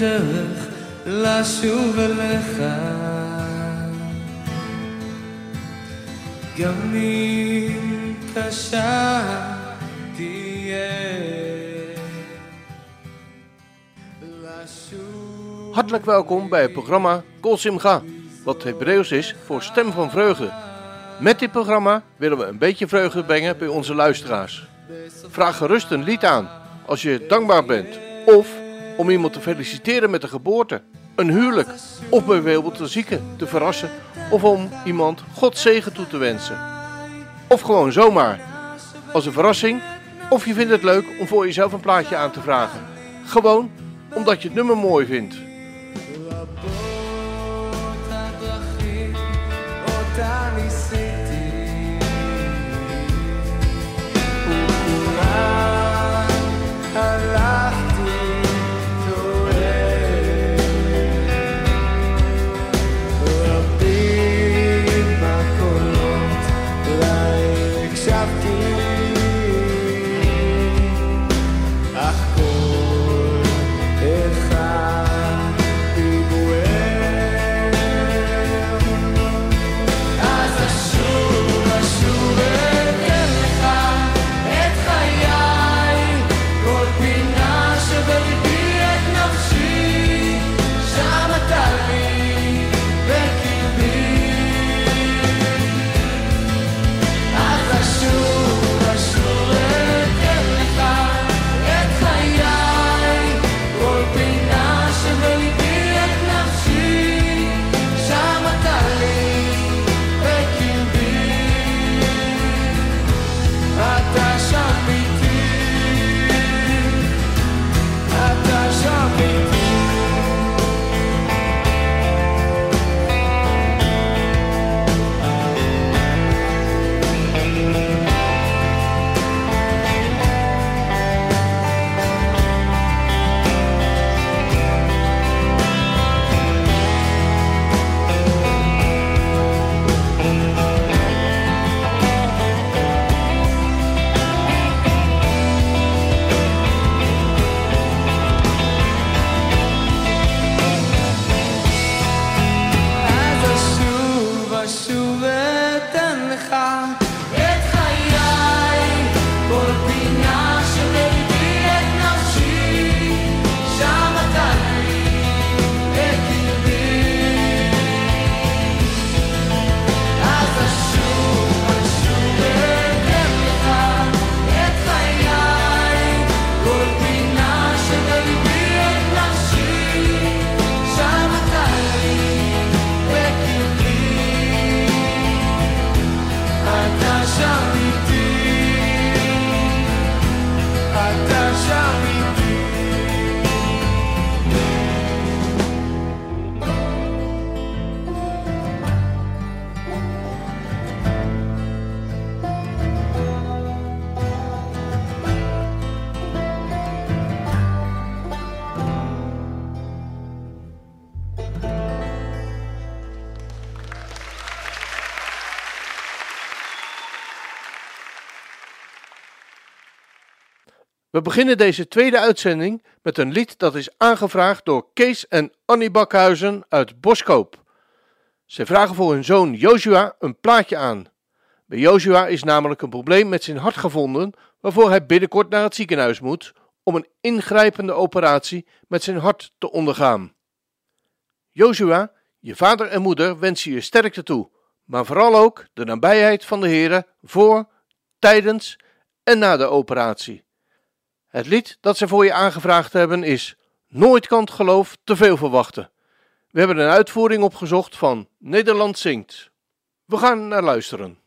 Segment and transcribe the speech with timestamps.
[0.00, 0.66] הדרך
[1.06, 2.62] לשוב אליך.
[6.58, 9.22] גם אם קשה
[10.16, 10.88] תהיה.
[14.22, 18.02] לשוב Hartelijk welkom bij het programma Kol Simcha,
[18.44, 20.50] wat Hebreeuws is voor stem van vreugde.
[21.20, 24.66] Met dit programma willen we een beetje vreugde brengen bij onze luisteraars.
[25.28, 26.48] Vraag gerust een lied aan
[26.86, 28.48] als je dankbaar bent, of
[29.01, 30.81] om iemand te feliciteren met de geboorte,
[31.15, 31.69] een huwelijk,
[32.09, 33.89] of bijvoorbeeld een zieke te verrassen,
[34.29, 36.57] of om iemand God zegen toe te wensen.
[37.47, 38.39] Of gewoon zomaar,
[39.13, 39.81] als een verrassing,
[40.29, 42.79] of je vindt het leuk om voor jezelf een plaatje aan te vragen.
[43.25, 43.71] Gewoon
[44.13, 45.35] omdat je het nummer mooi vindt.
[221.21, 225.91] We beginnen deze tweede uitzending met een lied dat is aangevraagd door Kees en Annie
[225.91, 227.63] Bakhuizen uit Boskoop.
[228.45, 231.05] Ze vragen voor hun zoon Joshua een plaatje aan.
[231.65, 235.75] Bij Joshua is namelijk een probleem met zijn hart gevonden, waarvoor hij binnenkort naar het
[235.75, 236.53] ziekenhuis moet
[236.83, 240.33] om een ingrijpende operatie met zijn hart te ondergaan.
[241.51, 244.49] Joshua, je vader en moeder wensen je sterkte toe,
[244.83, 247.67] maar vooral ook de nabijheid van de Heere voor,
[248.19, 248.79] tijdens
[249.23, 250.49] en na de operatie.
[251.31, 253.55] Het lied dat ze voor je aangevraagd hebben is
[253.91, 255.91] Nooit kan het geloof te veel verwachten.
[256.49, 259.51] We hebben een uitvoering opgezocht van Nederland zingt.
[260.05, 261.20] We gaan naar luisteren.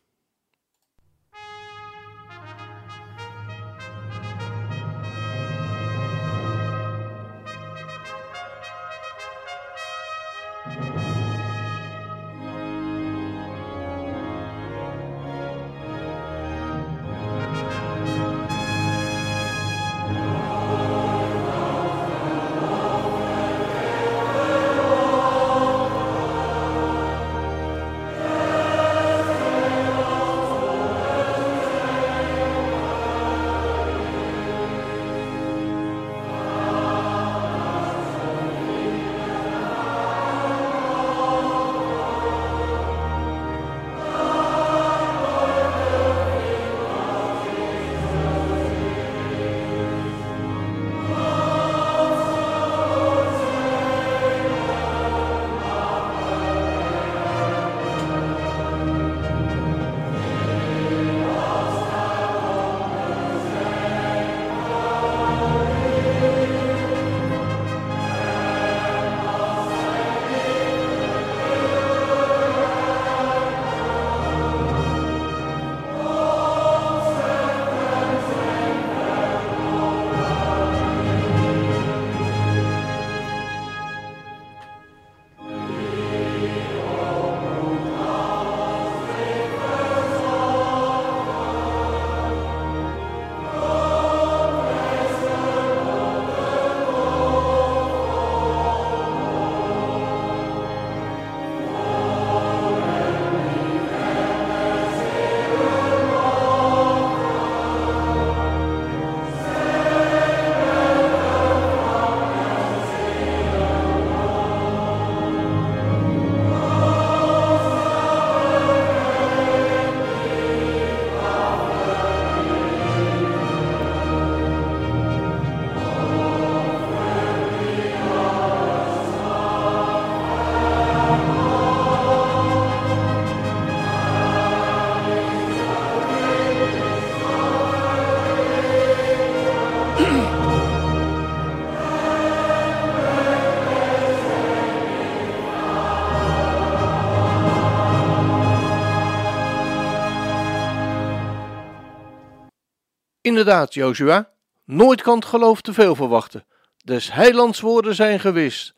[153.35, 154.29] Inderdaad, Joshua,
[154.65, 156.45] nooit kan het geloof te veel verwachten.
[156.83, 158.73] Des heilands woorden zijn gewist.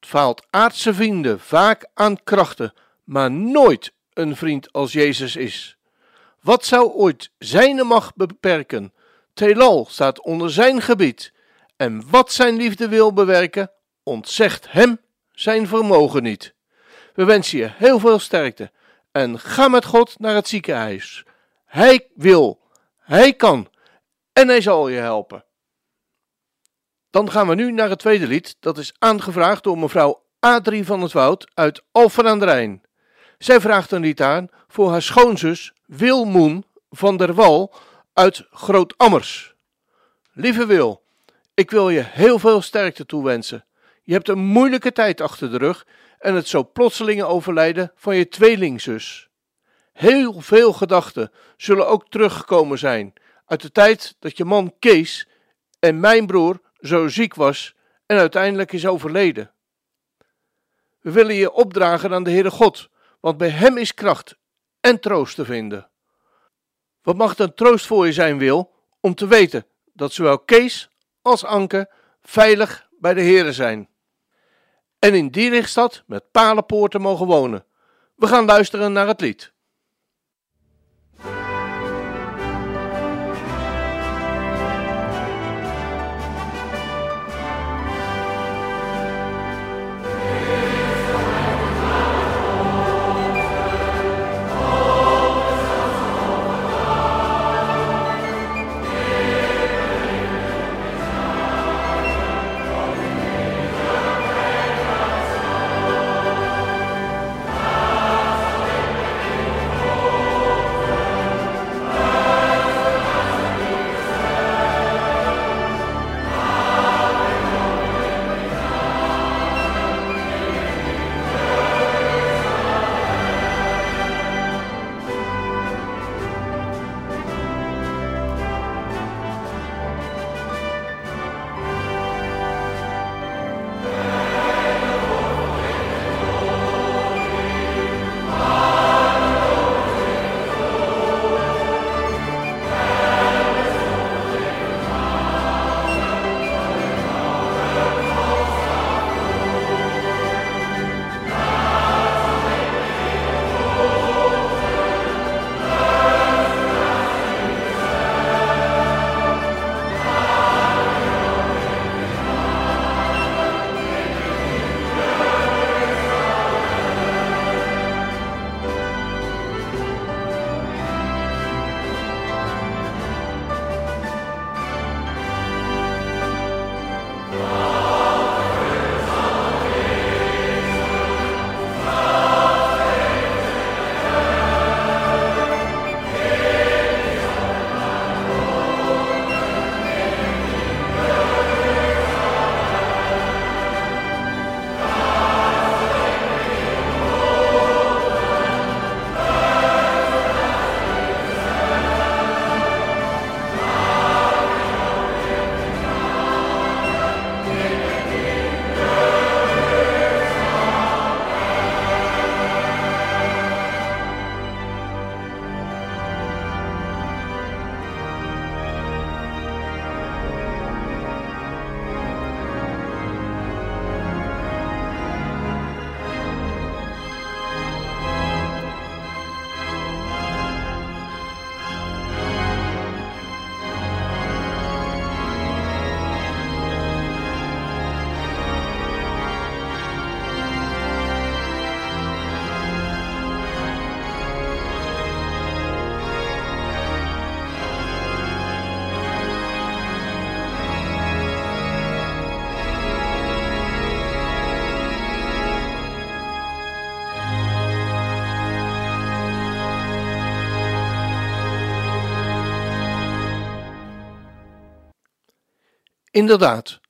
[0.00, 2.74] Het faalt aardse vrienden vaak aan krachten,
[3.04, 5.76] maar nooit een vriend als Jezus is.
[6.40, 8.92] Wat zou ooit zijn macht beperken?
[9.34, 11.32] Telal staat onder zijn gebied.
[11.76, 13.70] En wat zijn liefde wil bewerken,
[14.02, 15.00] ontzegt hem
[15.32, 16.54] zijn vermogen niet.
[17.14, 18.70] We wensen je heel veel sterkte
[19.12, 21.24] en ga met God naar het ziekenhuis.
[21.64, 22.60] Hij wil,
[22.98, 23.68] hij kan
[24.38, 25.44] en hij zal je helpen.
[27.10, 28.56] Dan gaan we nu naar het tweede lied.
[28.60, 32.82] Dat is aangevraagd door mevrouw Adrie van het Woud uit Alphen aan de Rijn.
[33.38, 37.74] Zij vraagt een lied aan voor haar schoonzus Wilmoen van der Wal
[38.12, 39.54] uit Groot-Ammers.
[40.32, 41.02] Lieve Wil,
[41.54, 43.64] ik wil je heel veel sterkte toewensen.
[44.02, 45.86] Je hebt een moeilijke tijd achter de rug
[46.18, 49.28] en het zo plotselinge overlijden van je tweelingzus.
[49.92, 53.14] Heel veel gedachten zullen ook teruggekomen zijn
[53.46, 55.28] uit de tijd dat je man Kees
[55.78, 57.74] en mijn broer zo ziek was
[58.06, 59.50] en uiteindelijk is overleden.
[61.00, 62.88] We willen je opdragen aan de Heere God,
[63.20, 64.36] want bij Hem is kracht
[64.80, 65.90] en troost te vinden.
[67.02, 70.88] Wat mag een troost voor je zijn, Wil, om te weten dat zowel Kees
[71.22, 71.90] als Anke
[72.22, 73.88] veilig bij de Heere zijn.
[74.98, 77.64] En in die lichtstad met palenpoorten mogen wonen.
[78.14, 79.52] We gaan luisteren naar het lied.
[266.16, 266.80] Inderdaad,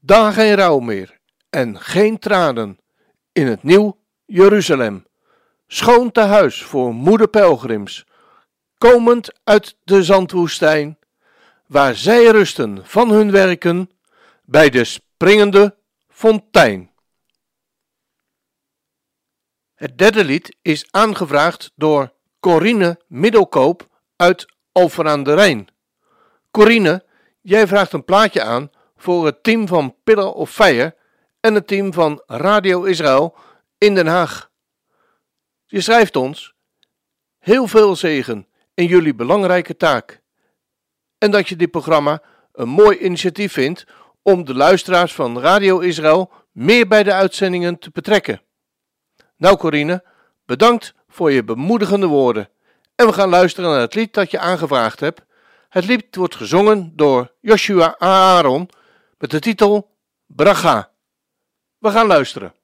[0.00, 1.18] dan geen rouw meer
[1.50, 2.78] en geen tranen
[3.32, 5.06] in het nieuw Jeruzalem.
[5.66, 8.06] Schoon te huis voor moeder pelgrims,
[8.78, 10.98] komend uit de zandwoestijn.
[11.66, 13.90] waar zij rusten van hun werken
[14.44, 15.76] bij de springende
[16.08, 16.90] fontein.
[19.74, 25.68] Het derde lied is aangevraagd door Corine Middelkoop uit Alphen aan de Rijn.
[26.50, 27.04] Corine,
[27.40, 30.96] jij vraagt een plaatje aan voor het team van Pillar of Fire
[31.40, 33.34] en het team van Radio Israël
[33.78, 34.50] in Den Haag.
[35.66, 36.54] Je schrijft ons
[37.38, 40.22] heel veel zegen in jullie belangrijke taak.
[41.18, 42.22] En dat je dit programma
[42.52, 43.84] een mooi initiatief vindt
[44.22, 48.42] om de luisteraars van Radio Israël meer bij de uitzendingen te betrekken.
[49.36, 50.04] Nou Corine,
[50.44, 52.48] bedankt voor je bemoedigende woorden.
[52.94, 55.20] En we gaan luisteren naar het lied dat je aangevraagd hebt.
[55.68, 58.68] Het lied wordt gezongen door Joshua Aaron
[59.18, 60.92] met de titel Braga.
[61.78, 62.54] We gaan luisteren.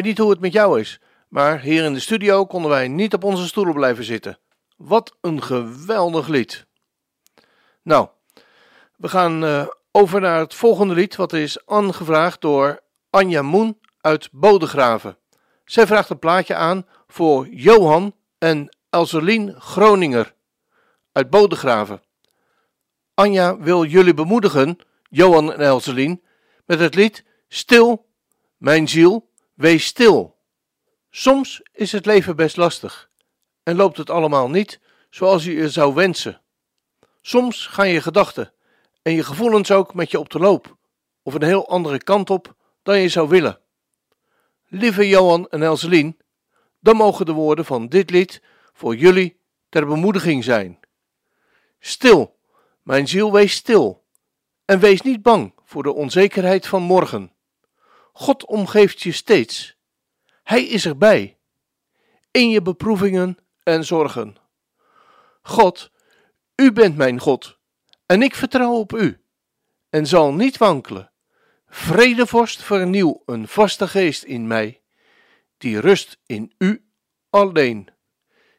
[0.00, 3.14] Weet niet hoe het met jou is, maar hier in de studio konden wij niet
[3.14, 4.38] op onze stoelen blijven zitten.
[4.76, 6.66] Wat een geweldig lied.
[7.82, 8.08] Nou,
[8.96, 14.28] we gaan eh, over naar het volgende lied, wat is aangevraagd door Anja Moen uit
[14.32, 15.16] Bodegraven.
[15.64, 20.34] Zij vraagt een plaatje aan voor Johan en Elselien Groninger
[21.12, 22.02] uit Bodegraven.
[23.14, 26.22] Anja wil jullie bemoedigen, Johan en Elselien,
[26.66, 28.06] met het lied Stil,
[28.56, 29.29] mijn ziel,
[29.60, 30.36] wees stil.
[31.10, 33.10] Soms is het leven best lastig
[33.62, 36.40] en loopt het allemaal niet zoals je je zou wensen.
[37.22, 38.52] Soms gaan je gedachten
[39.02, 40.76] en je gevoelens ook met je op de loop,
[41.22, 43.60] of een heel andere kant op dan je zou willen.
[44.66, 46.18] Lieve Johan en Elselien,
[46.78, 48.42] dan mogen de woorden van dit lied
[48.72, 50.78] voor jullie ter bemoediging zijn.
[51.78, 52.36] Stil,
[52.82, 54.04] mijn ziel, wees stil
[54.64, 57.32] en wees niet bang voor de onzekerheid van morgen.
[58.20, 59.76] God omgeeft je steeds.
[60.42, 61.38] Hij is erbij,
[62.30, 64.36] in je beproevingen en zorgen.
[65.42, 65.90] God,
[66.56, 67.58] u bent mijn God,
[68.06, 69.24] en ik vertrouw op u,
[69.90, 71.12] en zal niet wankelen.
[71.66, 74.82] Vredevorst, vernieuw een vaste geest in mij,
[75.58, 76.90] die rust in u
[77.30, 77.88] alleen.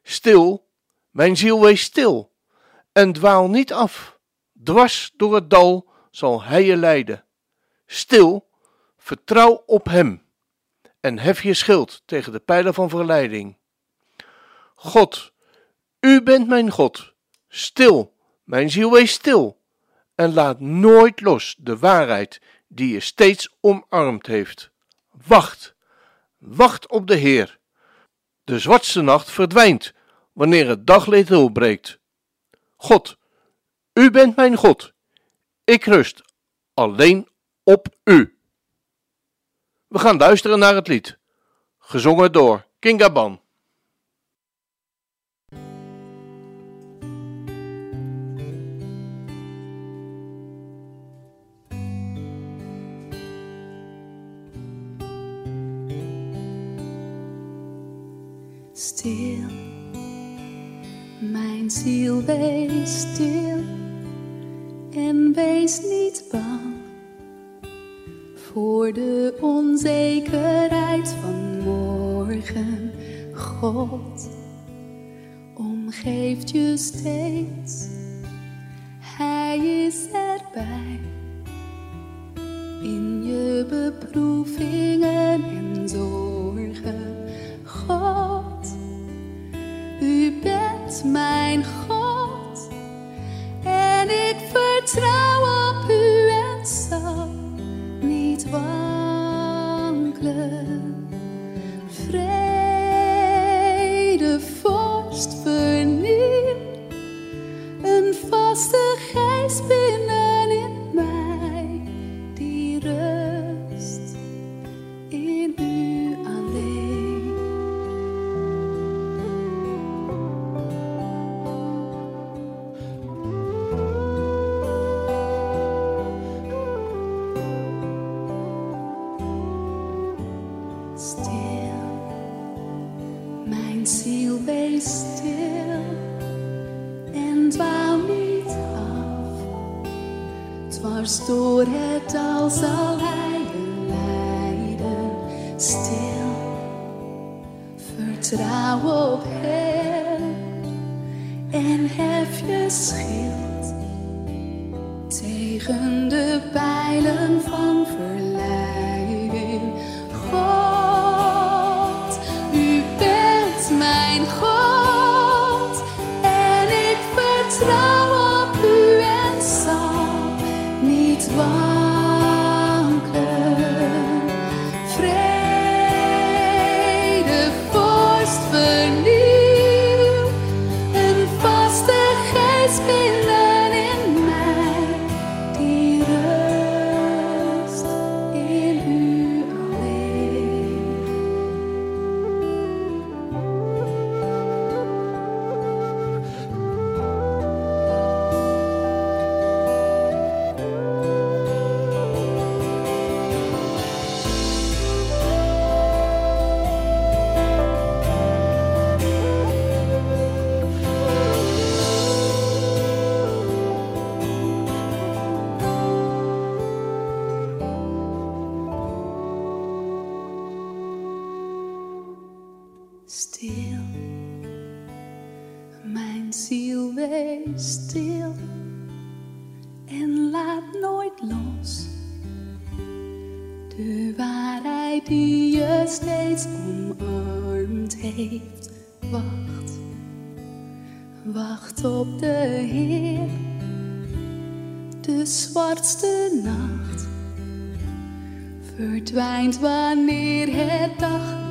[0.03, 0.69] Stil,
[1.09, 2.35] mijn ziel, wees stil,
[2.91, 4.19] en dwaal niet af.
[4.63, 7.25] Dwars door het dal zal hij je leiden.
[7.85, 8.49] Stil,
[9.01, 10.23] vertrouw op hem,
[10.99, 13.57] en hef je schild tegen de pijlen van verleiding.
[14.75, 15.33] God,
[15.99, 17.13] u bent mijn God.
[17.47, 19.61] Stil, mijn ziel, wees stil.
[20.15, 24.71] En laat nooit los de waarheid die je steeds omarmd heeft.
[25.27, 25.75] Wacht,
[26.37, 27.59] wacht op de Heer.
[28.43, 29.93] De zwartste nacht verdwijnt
[30.33, 31.99] wanneer het daglicht doorbreekt.
[32.75, 33.17] God,
[33.93, 34.93] u bent mijn God.
[35.63, 36.21] Ik rust
[36.73, 37.27] alleen
[37.63, 38.40] op u.
[39.91, 41.17] We gaan luisteren naar het lied,
[41.79, 43.41] gezongen door Kingaban.
[58.73, 59.49] Stil,
[61.19, 63.63] mijn ziel, wees stil
[64.91, 66.80] en wees niet bang
[68.53, 72.91] voor de onzekerheid van morgen.
[73.33, 74.29] God
[75.53, 77.87] omgeeft je steeds,
[78.99, 80.99] Hij is erbij
[82.81, 87.15] in je beproevingen en zorgen.
[87.65, 88.75] God,
[90.01, 92.69] u bent mijn God
[93.63, 95.70] en ik vertrouw
[98.51, 98.59] niet
[100.19, 100.60] wankelen.
[140.81, 143.41] Dwars het dal zal hij
[143.87, 145.11] leiden.
[145.55, 146.31] Stil,
[147.75, 150.21] vertrouw op hem
[151.51, 153.73] en hef je schild
[155.19, 158.30] tegen de pijlen van verleiding.
[245.21, 247.07] De zwartste nacht
[248.75, 251.50] verdwijnt wanneer het daglicht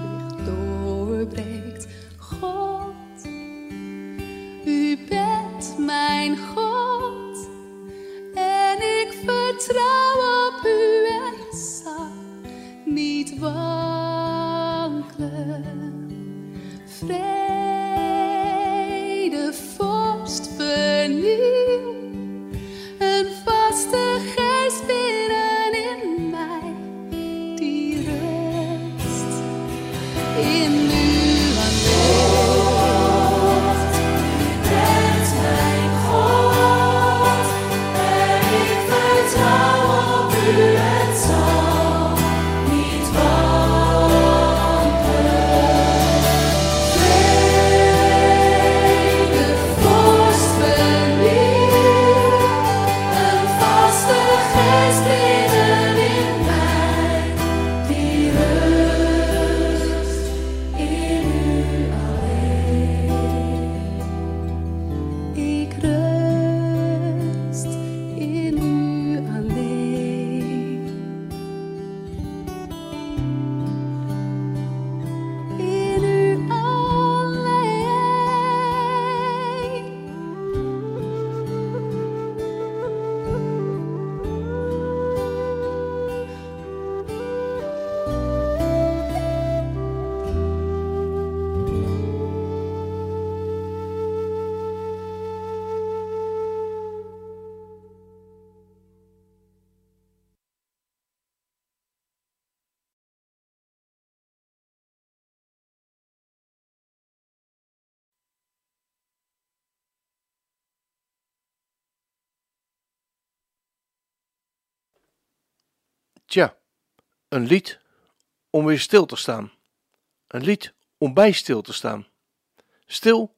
[116.31, 116.57] Tja,
[117.29, 117.81] een lied
[118.51, 119.53] om weer stil te staan.
[120.27, 122.07] Een lied om bij stil te staan.
[122.87, 123.37] Stil,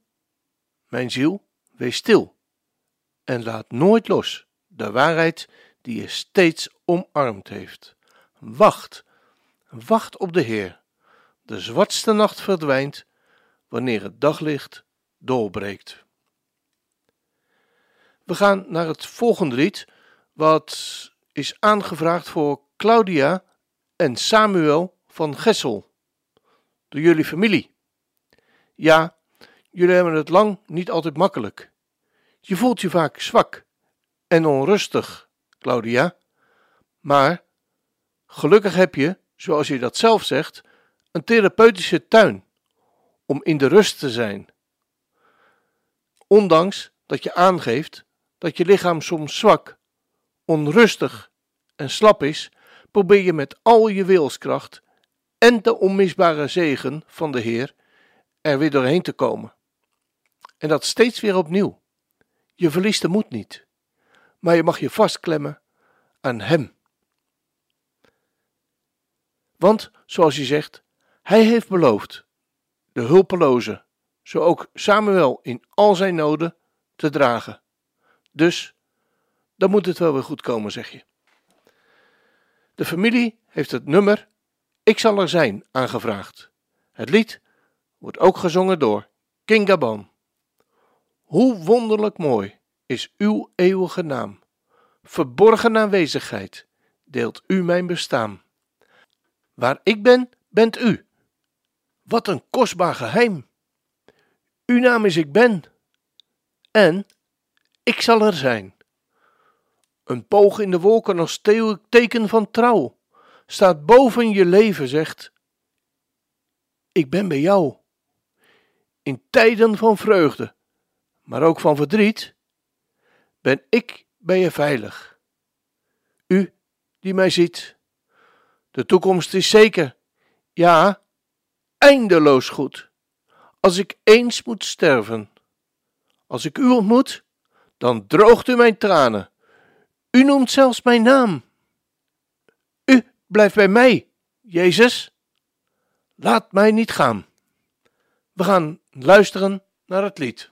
[0.89, 2.37] mijn ziel, wees stil.
[3.25, 5.49] En laat nooit los de waarheid
[5.81, 7.97] die je steeds omarmd heeft.
[8.39, 9.05] Wacht,
[9.69, 10.81] wacht op de Heer.
[11.43, 13.07] De zwartste nacht verdwijnt
[13.69, 14.85] wanneer het daglicht
[15.19, 16.05] doorbreekt.
[18.25, 19.87] We gaan naar het volgende lied,
[20.33, 23.45] wat is aangevraagd voor Claudia
[23.97, 25.91] en Samuel van Gessel.
[26.89, 27.75] Door jullie familie.
[28.75, 29.17] Ja,
[29.71, 31.71] jullie hebben het lang niet altijd makkelijk.
[32.41, 33.65] Je voelt je vaak zwak
[34.27, 36.17] en onrustig, Claudia.
[37.01, 37.43] Maar
[38.27, 40.63] gelukkig heb je, zoals je dat zelf zegt,
[41.13, 42.45] een therapeutische tuin
[43.27, 44.49] om in de rust te zijn.
[46.27, 48.05] Ondanks dat je aangeeft
[48.39, 49.79] dat je lichaam soms zwak,
[50.45, 51.31] onrustig
[51.77, 52.51] en slap is,
[52.93, 54.83] probeer je met al je wilskracht
[55.39, 57.75] en de onmisbare zegen van de Heer
[58.41, 59.55] er weer doorheen te komen.
[60.59, 61.81] En dat steeds weer opnieuw.
[62.55, 63.67] Je verliest de moed niet,
[64.39, 65.61] maar je mag je vastklemmen
[66.21, 66.73] aan Hem.
[69.57, 70.83] Want, zoals je zegt,
[71.23, 72.27] Hij heeft beloofd
[72.93, 73.85] de hulpeloze,
[74.23, 76.57] zo ook Samuel in al zijn noden,
[76.97, 77.63] te dragen.
[78.33, 78.75] Dus,
[79.57, 81.05] dan moet het wel weer goed komen, zeg je.
[82.75, 84.29] De familie heeft het nummer
[84.83, 86.51] Ik zal er zijn aangevraagd.
[86.93, 87.41] Het lied
[87.99, 89.09] wordt ook gezongen door
[89.45, 90.11] King Gabon.
[91.23, 94.41] Hoe wonderlijk mooi is uw eeuwige naam.
[95.03, 96.67] Verborgen aanwezigheid
[97.05, 98.43] deelt u mijn bestaan.
[99.55, 101.07] Waar ik ben, bent u.
[102.03, 103.47] Wat een kostbaar geheim.
[104.67, 105.63] Uw naam is ik ben.
[106.71, 107.07] En
[107.83, 108.75] ik zal er zijn.
[110.13, 111.41] Een poog in de wolken als
[111.89, 112.99] teken van trouw
[113.47, 115.33] staat boven je leven, zegt:
[116.93, 117.77] Ik ben bij jou.
[119.03, 120.55] In tijden van vreugde,
[121.23, 122.35] maar ook van verdriet,
[123.41, 125.19] ben ik bij je veilig.
[126.27, 126.55] U
[127.01, 127.77] die mij ziet,
[128.71, 129.97] de toekomst is zeker,
[130.53, 131.03] ja,
[131.79, 132.91] eindeloos goed.
[133.61, 135.31] Als ik eens moet sterven,
[136.27, 137.25] als ik u ontmoet,
[137.77, 139.32] dan droogt u mijn tranen.
[140.13, 141.43] U noemt zelfs mijn naam.
[142.85, 144.07] U blijft bij mij,
[144.41, 145.11] Jezus.
[146.15, 147.27] Laat mij niet gaan.
[148.33, 150.52] We gaan luisteren naar het lied.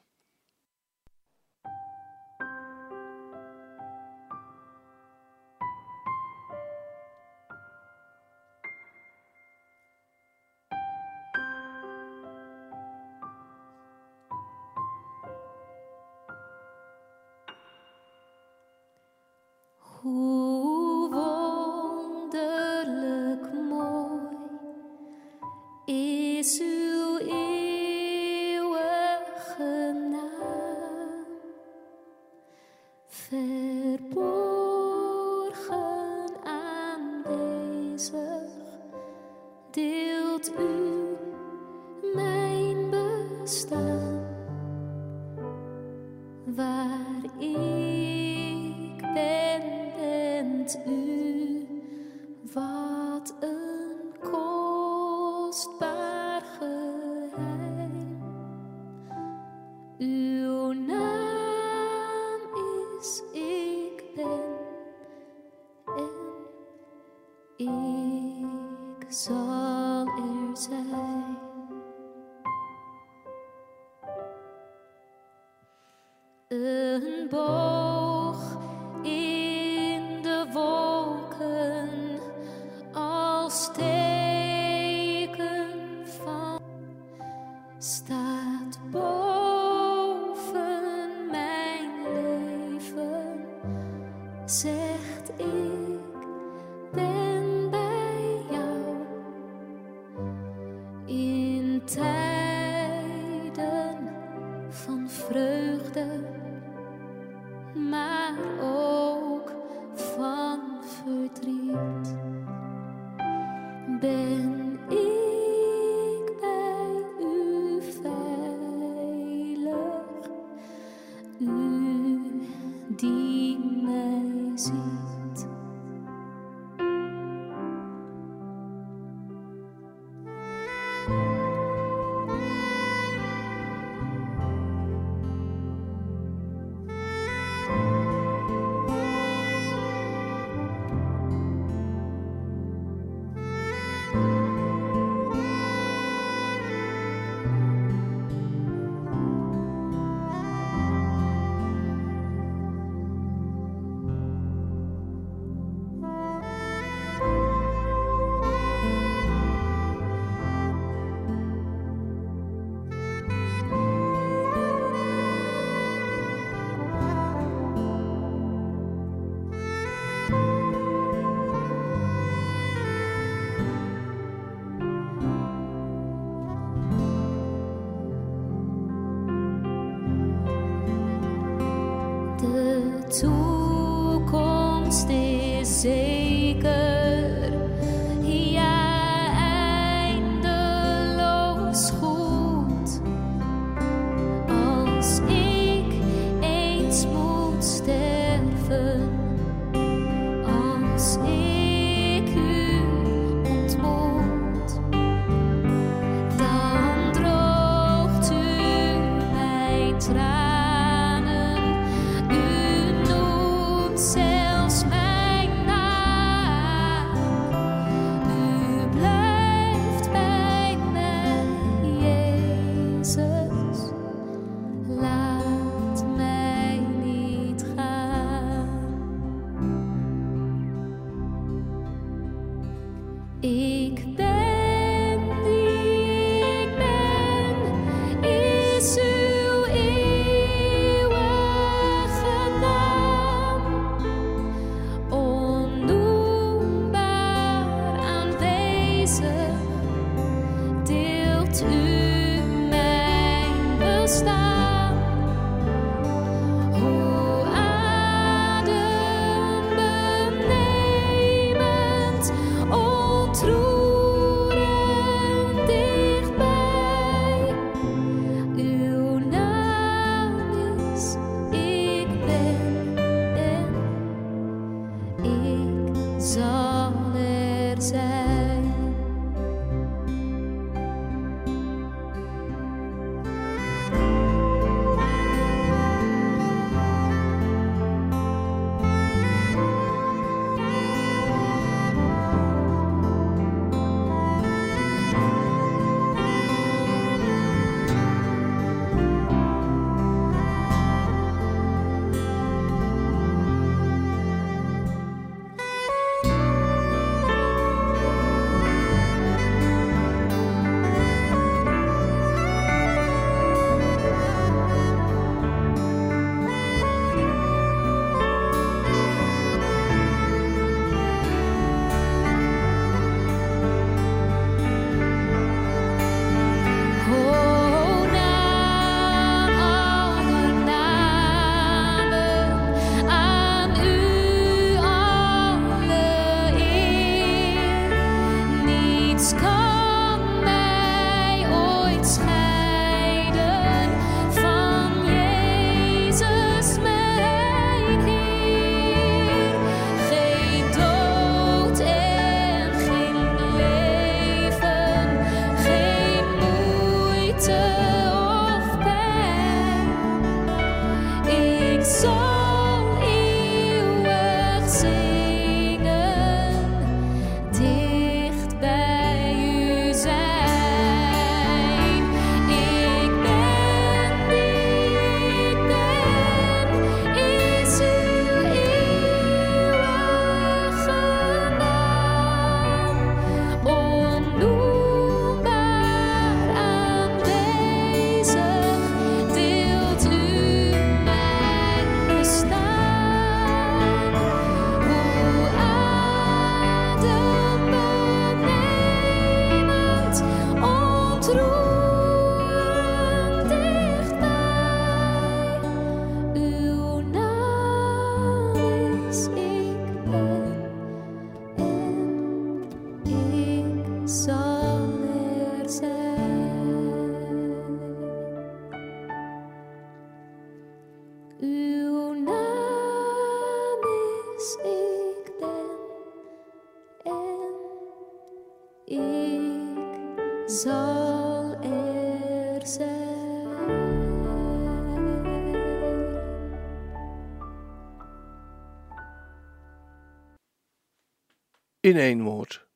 [441.90, 442.66] In één woord.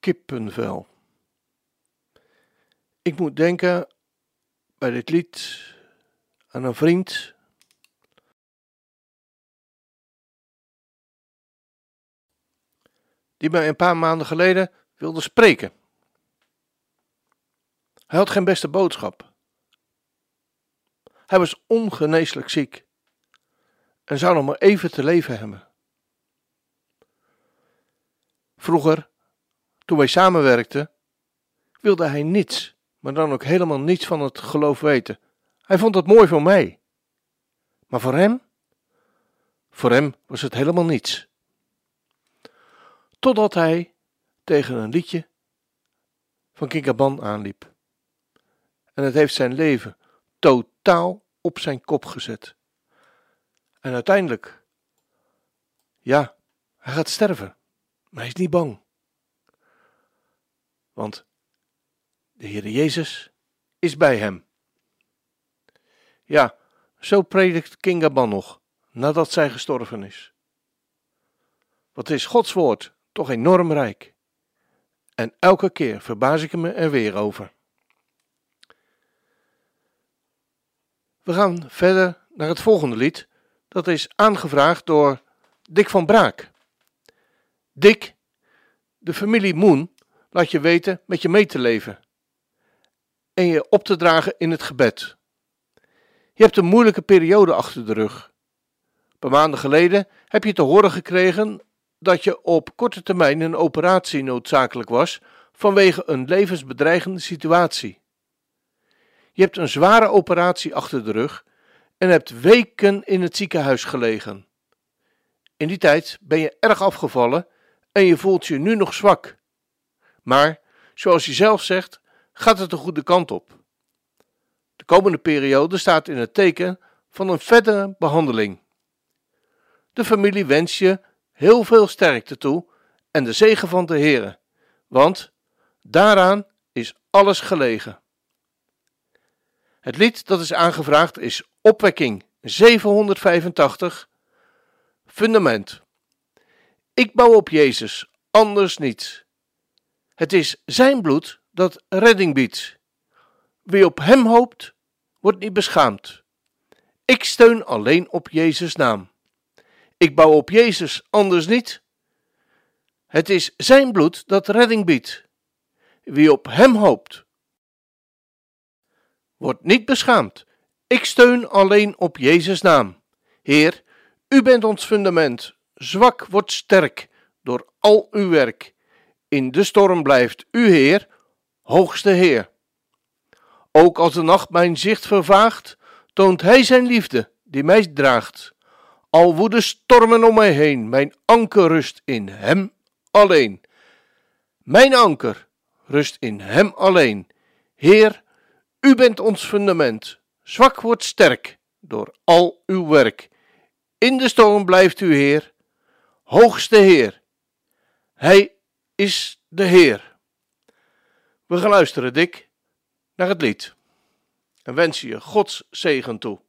[0.00, 0.88] Kippenvel.
[3.02, 3.94] Ik moet denken
[4.78, 5.60] bij dit lied
[6.48, 7.34] aan een vriend.
[13.36, 15.72] Die mij een paar maanden geleden wilde spreken.
[18.06, 19.32] Hij had geen beste boodschap.
[21.26, 22.84] Hij was ongeneeslijk ziek
[24.04, 25.67] en zou nog maar even te leven hebben.
[28.58, 29.08] Vroeger,
[29.84, 30.90] toen wij samenwerkten,
[31.80, 35.18] wilde hij niets, maar dan ook helemaal niets van het geloof weten.
[35.62, 36.80] Hij vond het mooi voor mij.
[37.86, 38.42] Maar voor hem?
[39.70, 41.28] Voor hem was het helemaal niets.
[43.18, 43.94] Totdat hij
[44.44, 45.28] tegen een liedje
[46.54, 47.72] van Kinkaban aanliep.
[48.94, 49.96] En het heeft zijn leven
[50.38, 52.54] totaal op zijn kop gezet.
[53.80, 54.62] En uiteindelijk,
[55.98, 56.36] ja,
[56.76, 57.56] hij gaat sterven,
[58.10, 58.80] maar hij is niet bang.
[60.92, 61.26] Want
[62.32, 63.30] de Heer Jezus
[63.78, 64.46] is bij hem.
[66.24, 66.54] Ja,
[67.00, 70.32] zo predikt Kingaban nog, nadat zij gestorven is.
[71.92, 74.14] Wat is Gods woord toch enorm rijk.
[75.14, 77.52] En elke keer verbaas ik me er weer over.
[81.22, 83.28] We gaan verder naar het volgende lied.
[83.68, 85.22] Dat is aangevraagd door
[85.70, 86.50] Dick van Braak.
[87.78, 88.14] Dick,
[88.98, 89.94] de familie Moen
[90.30, 92.00] laat je weten met je mee te leven
[93.34, 95.16] en je op te dragen in het gebed.
[96.34, 98.32] Je hebt een moeilijke periode achter de rug.
[99.08, 101.60] Een paar maanden geleden heb je te horen gekregen
[101.98, 105.20] dat je op korte termijn een operatie noodzakelijk was
[105.52, 108.00] vanwege een levensbedreigende situatie.
[109.32, 111.44] Je hebt een zware operatie achter de rug
[111.98, 114.46] en hebt weken in het ziekenhuis gelegen.
[115.56, 117.46] In die tijd ben je erg afgevallen
[117.98, 119.36] en je voelt je nu nog zwak.
[120.22, 120.60] Maar,
[120.94, 122.00] zoals je zelf zegt,
[122.32, 123.58] gaat het de goede kant op.
[124.76, 126.80] De komende periode staat in het teken
[127.10, 128.60] van een verdere behandeling.
[129.92, 131.00] De familie wens je
[131.32, 132.66] heel veel sterkte toe
[133.10, 134.38] en de zegen van de Heere,
[134.86, 135.32] want
[135.82, 138.00] daaraan is alles gelegen.
[139.80, 144.08] Het lied dat is aangevraagd is Opwekking 785,
[145.06, 145.86] Fundament.
[146.98, 149.24] Ik bouw op Jezus, anders niets.
[150.14, 152.78] Het is Zijn bloed dat redding biedt.
[153.62, 154.74] Wie op Hem hoopt,
[155.20, 156.22] wordt niet beschaamd.
[157.04, 159.10] Ik steun alleen op Jezus' naam.
[159.96, 161.82] Ik bouw op Jezus, anders niet.
[163.06, 165.24] Het is Zijn bloed dat redding biedt.
[166.02, 167.24] Wie op Hem hoopt,
[169.36, 170.46] wordt niet beschaamd.
[170.86, 173.02] Ik steun alleen op Jezus' naam.
[173.42, 173.82] Heer,
[174.28, 175.56] U bent ons fundament.
[175.78, 177.08] Zwak wordt sterk
[177.42, 178.74] door al uw werk.
[179.28, 181.08] In de storm blijft U, Heer,
[181.62, 182.50] hoogste Heer.
[183.72, 185.76] Ook als de nacht mijn zicht vervaagt,
[186.12, 188.54] toont Hij zijn liefde die mij draagt.
[189.10, 192.72] Al woeden stormen om mij heen, mijn anker rust in Hem
[193.10, 193.60] alleen.
[194.62, 195.48] Mijn anker
[195.86, 197.26] rust in Hem alleen.
[197.74, 198.22] Heer,
[198.80, 200.18] U bent ons fundament.
[200.42, 203.28] Zwak wordt sterk door al uw werk.
[203.98, 205.52] In de storm blijft u Heer,
[206.28, 207.22] hoogste Heer.
[208.14, 208.54] Hij
[208.94, 210.16] is de Heer.
[211.46, 212.48] We gaan luisteren, Dick,
[213.14, 213.74] naar het lied.
[214.62, 216.40] En wensen je Gods zegen toe.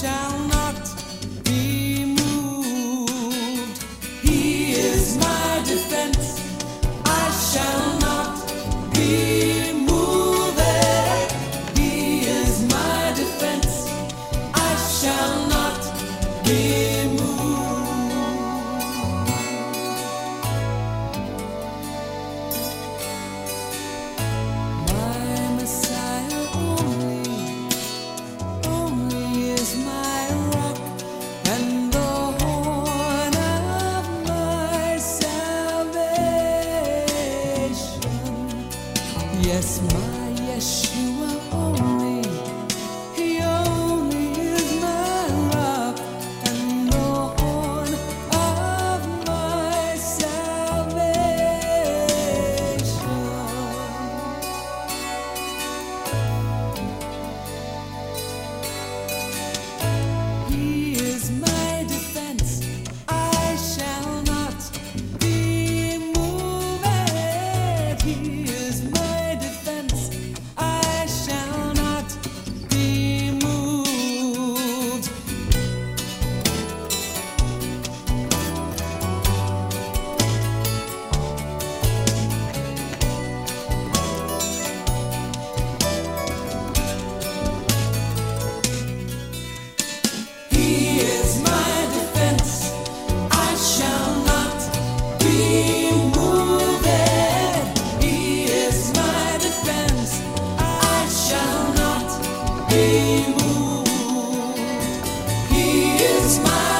[0.00, 0.55] Shall not
[105.98, 106.75] is mine.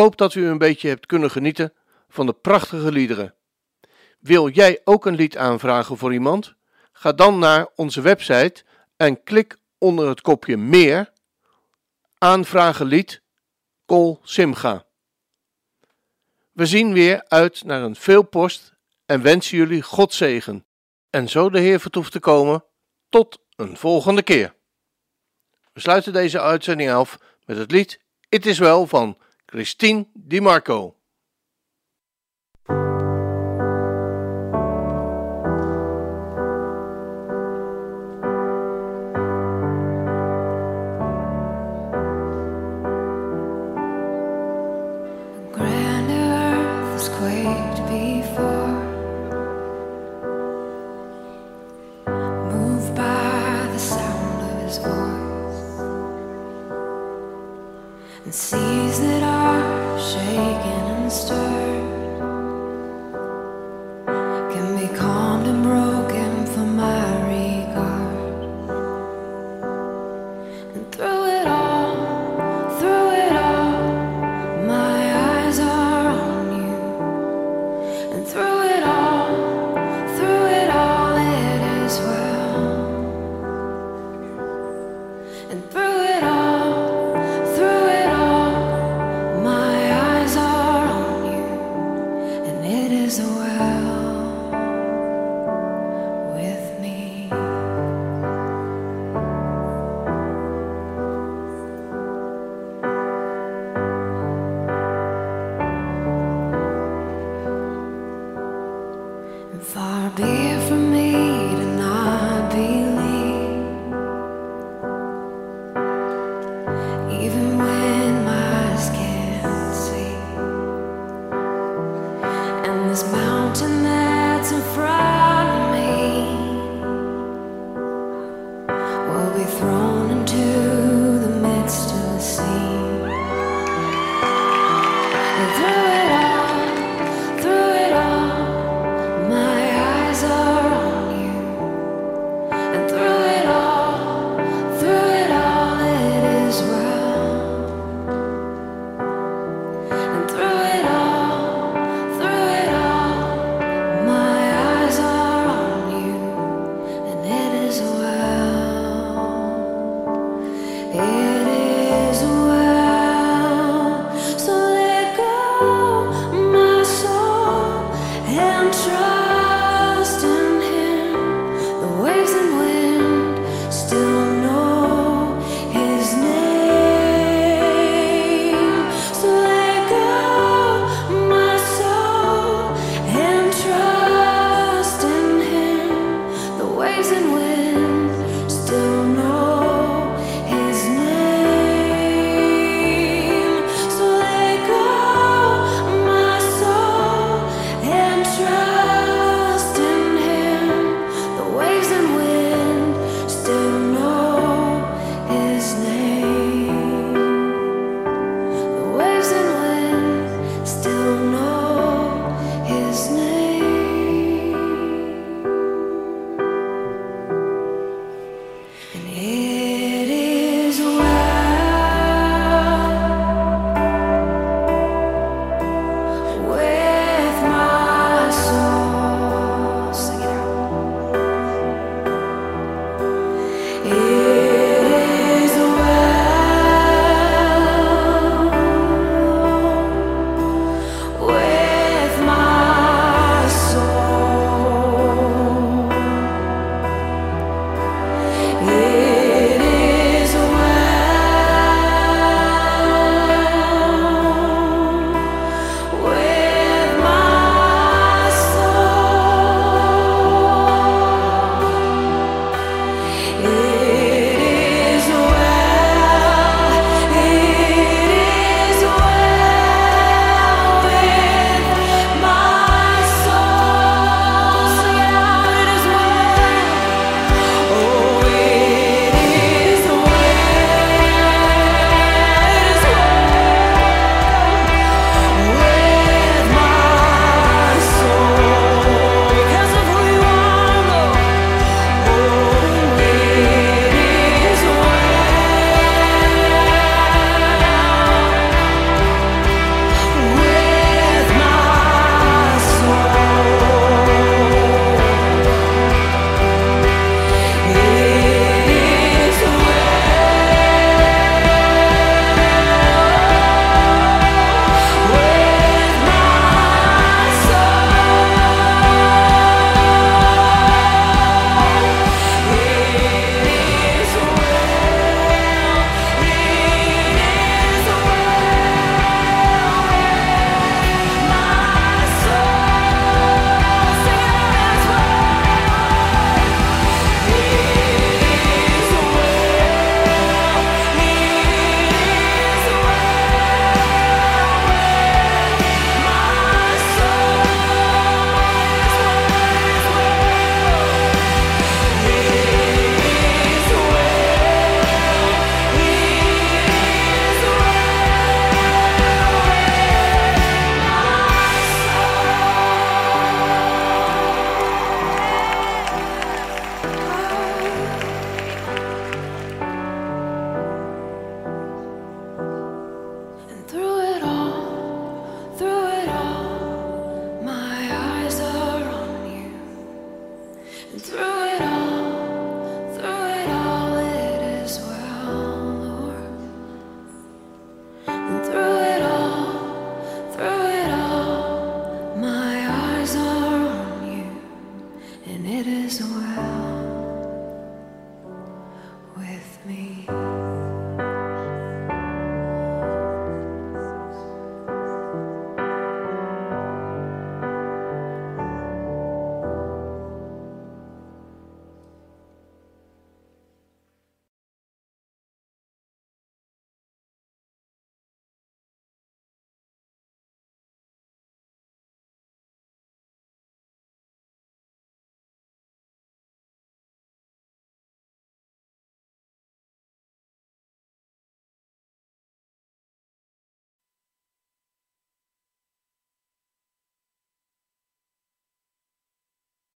[0.00, 1.72] hoop dat u een beetje hebt kunnen genieten
[2.08, 3.34] van de prachtige liederen.
[4.18, 6.54] Wil jij ook een lied aanvragen voor iemand?
[6.92, 8.64] Ga dan naar onze website
[8.96, 11.12] en klik onder het kopje Meer
[12.18, 13.22] aanvragen lied
[13.86, 14.86] Kol Simga.
[16.52, 18.74] We zien weer uit naar een veelpost
[19.06, 20.66] en wensen jullie God zegen.
[21.10, 22.64] En zo de Heer vertoeft te komen,
[23.08, 24.54] tot een volgende keer.
[25.72, 29.18] We sluiten deze uitzending af met het lied Het is wel van
[29.50, 30.99] Christine Di Marco.